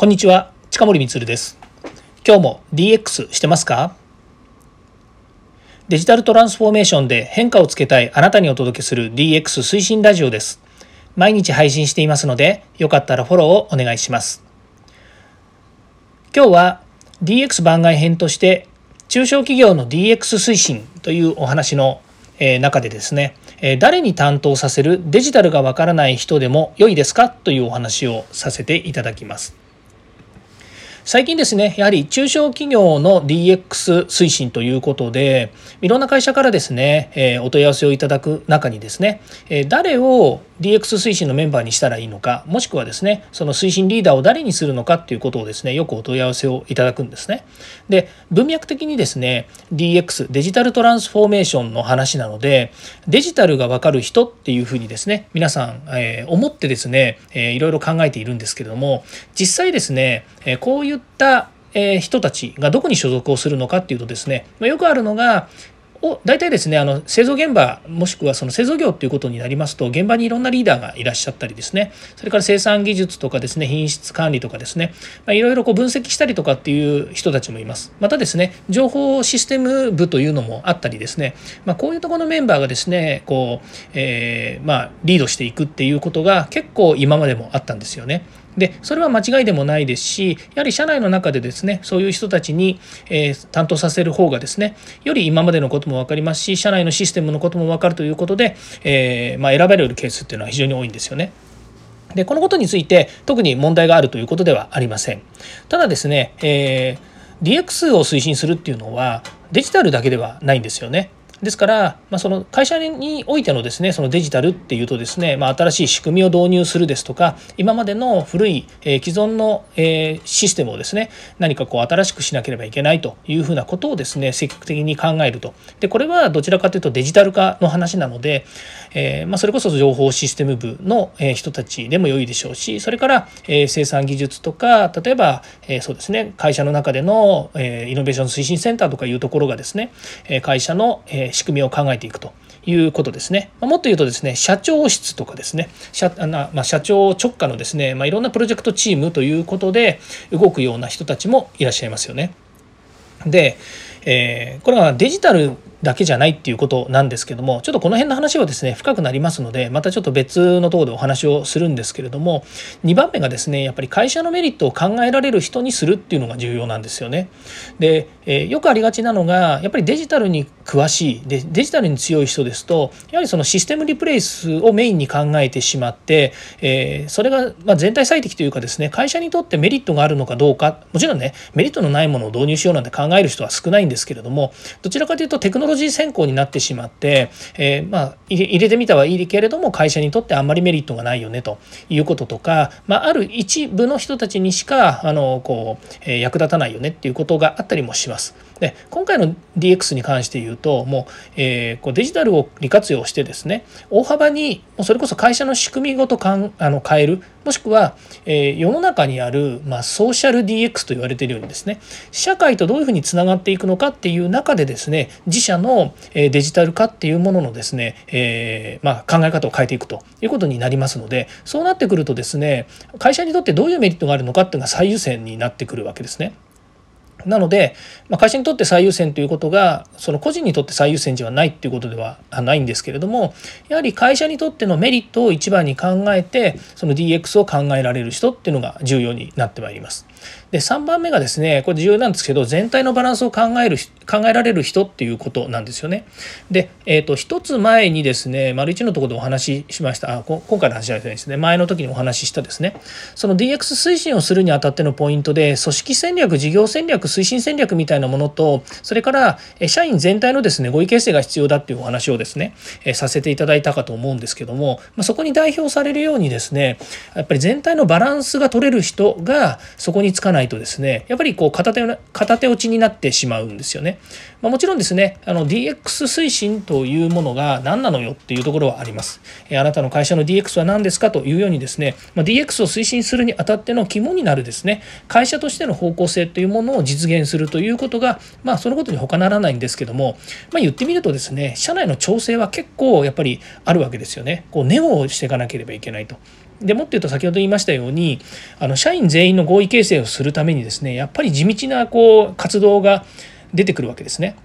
[0.00, 1.58] こんにちは近森光です。
[2.24, 3.96] 今日も DX してますか？
[5.88, 10.60] デジタルトランスフォーメーションで変化をつけたいあなたにお届けする DX 推進ラジオです。
[11.16, 14.44] 毎日配信していますのでよかったらフォローをお願いします。
[16.32, 16.80] 今日は
[17.24, 18.68] DX 番外編として
[19.08, 22.02] 中小企業の DX 推進というお話の
[22.60, 23.34] 中でですね
[23.80, 27.28] 誰に担当させるデジタルがわからない人でも良いですか？
[27.28, 29.56] というお話をさせていただきます。
[31.10, 47.44] 最近ですね、やはり中小企業の DX 推進ということで、いろんな会社からですね、えお問い合わせをいただく中にですね、え誰を DX 推進のメンバーにしたらいいのか、もしくはですね、その推進リーダーを誰にするのかっていうことをですね、よくお問い合わせをいただくんですね。
[47.88, 52.72] で、文脈的にですね、DX、デジタルトランスフォーメーションの話なので、
[53.06, 65.48] デジタルがわかる人っていうふうにですね、皆さん、え、思ってですね、えー、いろいろ考えているんですけれども、実際ですね、え、こういったえ人たちがどこに所属をするのかっていうとですね、まよくあるのが
[66.00, 74.94] を大体ですねあの製造現場もしくはその製造業っていうことになりますと現場にいろんなリーダーがいらっしゃったりですねそれから生産技術とかですね品質管理とかですね、
[75.26, 81.34] まあ、いろいろこう分析したりとかっていう人たちもいますまたですね情報システム部というのもあったりですね、
[81.64, 88.24] まあ、こういうところのメンバーがですねこう、えー、まあ、リードしていくっていうことが結構今までもあったんですよね。
[88.58, 101.32] でそれは間違いでもないですしやはり社内の中でですねそういう人たちに、えー、担当させる方がですねより今までのことも分かりますし社内のシステムのことも分かるということで、えー、まあ、選ばれるケースっていうのは非常に多いんですよね。
[102.14, 105.22] でこのことについて特に問題があるということではありません。
[105.68, 109.22] ただですね、えー、DX を推進するっていうのは
[109.52, 111.10] デジタルだけではないんですよね。
[111.42, 125.54] ですから、まあ、その会社においてのですねそのデジタルっていうとですね、まあ、新しい仕組みを導入するですとか今までの古い、えー、既存の、えー、システムをですね何かこう新しくしなければいけないというふうなことをですね積極的に考えると。
[125.80, 128.44] でこれはどちらかというとデジタル化の話なので、
[128.94, 139.92] えー、まあ、それこそ情報システム部の人たちでも良いでしょうしそれから、え生産技術とか例えば、えそうですね会社の中での、えイノベーション推進センターとかいうところがですね
[140.42, 142.32] 会社の、え仕組みを考えていくと
[142.66, 143.50] いうことですね。
[143.60, 150.00] もっと言うとですね、社長室とかですね、社あまあ、社長直下のですね、まあ、いろんなプロジェクトチームということで
[150.30, 152.34] 動くような人たちもいらっしゃいますよね。
[153.26, 153.56] で、
[154.04, 162.42] えー、これはデジタルだけじゃないっていうことなんですけどもちょっとこの辺の話はですね深くなりますのでまたちょっと別のとこでお話をするんですけれども
[162.84, 167.28] 2番目がですねやっぱり会社のメリットを考えられる人にするっていうのが重要なんですよね。
[167.78, 184.52] で、えー、よくありがちなのがやっぱりデジタルに詳しいでデジタルに強い人ですとやはりそのシステムリプレイスをメインに考えてしまって、えー、それがま全体最適というかですね会社にとってメリットがあるのかどうかもちろんねメリットのないものを導入しようなんて考える人は少ないんですけれども
[184.82, 191.58] どちらかというとテクノロジー専攻になってしまって、えー、まあ入れてみたはいいけれども会社にとってあんまりメリットがないよねと
[191.88, 198.34] いうこととか、まあ、ある一部の人たちにしかあのこう、え、役立たないよねっていうことがあったりもします。
[198.60, 207.96] で今回の DX に関して言うともう,、えー、こうデジタルを利活用してですね大幅にもうそれこそ会社の仕組みごとかんあの変えるもしくは、
[208.26, 211.80] えー、世の中にある、まあ、ソーシャル DX と言われているようにですね
[212.10, 222.66] 社会とどういうふうにつながっていくのかっていう中でですね自社のデジタル化っていうもののですね、えー、まあ、考え方を変えていくということになりますのでそうなってくるとですね
[222.98, 226.34] 会社にとってどういうメリットがあるのかっていうのが最優先になってくるわけですね。
[227.26, 227.74] なので、
[228.08, 233.34] まあ、会社にとって最優先ということがその個人にとって最優先ではないっていうことではないんですけれども
[233.68, 240.06] やはり会社にとってのメリットを一番に考えてその DX を考えられる人っていうのが重要になってまいります。
[240.50, 246.06] で3番目がですねこれ重要なんですけど全体のバランスを考える考えられる人っていうことなんですよね。
[246.50, 252.80] で、えーと、一つ前にですね丸1のところでお話ししましたあ今回の話じゃないですね前の時にお話ししたですね
[253.14, 262.54] その DX 推進をするにあたってのポイントで組織戦略事業戦略推進戦略みたいなものとそれから社員全体のですね合意形成が必要だっていうお話をですね
[262.94, 266.78] させていただいたかと思うんですけども、ま、そこに代表されるようにですね
[267.14, 273.98] やっぱり全体のバランスが取れる人がそこにつかないとですねやっぱりこう片手片手落ちになってしまうんですよね。
[274.40, 279.20] まあ、もちろんですねあの DX 推進というものが何なのよっていうところはあります。
[279.50, 290.18] あなたの会社の DX は何ですかというようにですね、まあ、DX を推進するにあたっての肝になるですね会社としての方向性というものを実現するということがまあそのことに他ならないんですけども、
[290.52, 294.46] まあ、言ってみるとですね社内の調整は結構やっぱりあるわけですよね。
[294.50, 296.16] こうネオをしていかなければいけないと。
[296.60, 298.20] でもっと言うと先ほど言いましたように
[298.58, 303.04] あの社員全員の合意形成をするためにですねやっぱり地道なこう活動が
[303.54, 304.36] 出てくるわけですね。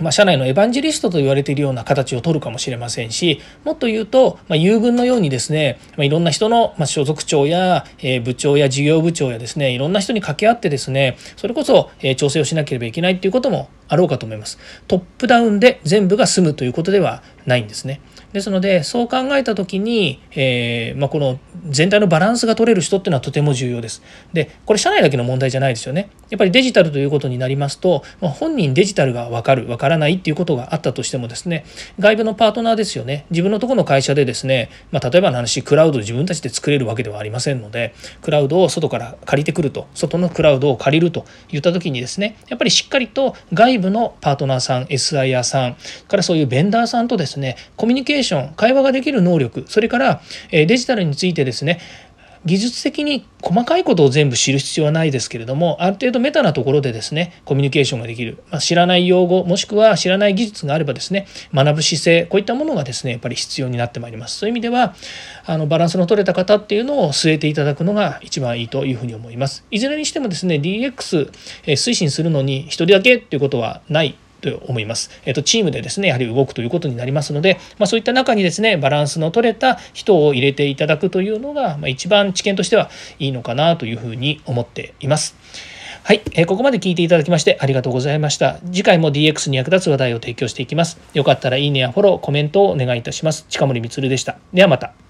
[0.00, 14.58] まあ、社内のエヴァンジェリストと言われているような形を取るかもしれませんしもっと言うと、まあ、友軍のようにですね、まあ、いろんな人の、まあ、所属長や、えー、部長や事業部長やですねいろんな人に掛け合ってですねそれこそ、えー、調整をしなければいけないっていうこともあろうかと思います。
[14.88, 18.00] トップダウンで全部が済むということではないんですね。
[18.32, 24.02] ですのでそう考えた時に、えーまあ、この全体のバランスが取れる人っていうのはとても重要です。
[24.32, 26.10] でこれ社内だけの問題じゃないですよね。
[26.30, 31.64] やっぱりデジタルということになりますと、まあ、本人デジタルが分かる分からないっていうことがあったとしてもですね
[31.98, 33.26] 外部のパートナーですよね。
[33.30, 45.76] 自分のとこの会社でですね、まあ、例えばの話クラウド自分たちで作れるわけではありませんのでクラウドを外から借りてくると外のクラウドを借りるといった時にですねやっぱりしっかりと外部のパートナーさん SIR さん
[46.08, 50.20] からそういうベンダーさんとですねコミュニケーション会話ができる能力それから
[50.50, 51.80] デジタルについてですねですね。
[52.44, 64.38] 技術的に細かいことを全部知る必要はないですけれどもある程度メタなところでですねコミュニケーションができる、まあ、知らない用語もしくは知らない技術があればですね学ぶ姿勢こういったものがですねやっぱり必要になってまいります。
[64.38, 64.94] そういう意味では
[65.44, 69.64] あのバランスの取れた方っていうのを据えていただくのが一番いいというふうに思います。
[69.72, 71.32] いずれにしてもですね DX
[71.64, 74.16] 推進するのに1人だけっていうことはない。
[74.40, 75.10] と思います。
[75.24, 85.36] えっと、チームでですね、やはり動くということになりますので、まあ、そういった中にですね、バランスの取れた人を入れていただくというのが、まあ、一番知見としてはいいのかなというふうに思っています。
[86.06, 88.58] はい、えー、ここまで聞いていただきましてありがとうございました。
[88.66, 91.00] 次回も DX に役立つ話題を提供していきます。
[91.14, 93.44] よかったらいいねやフォロー、コメントをお願いいたします。
[93.48, 94.38] 近森光でした。
[94.54, 95.05] ではまた。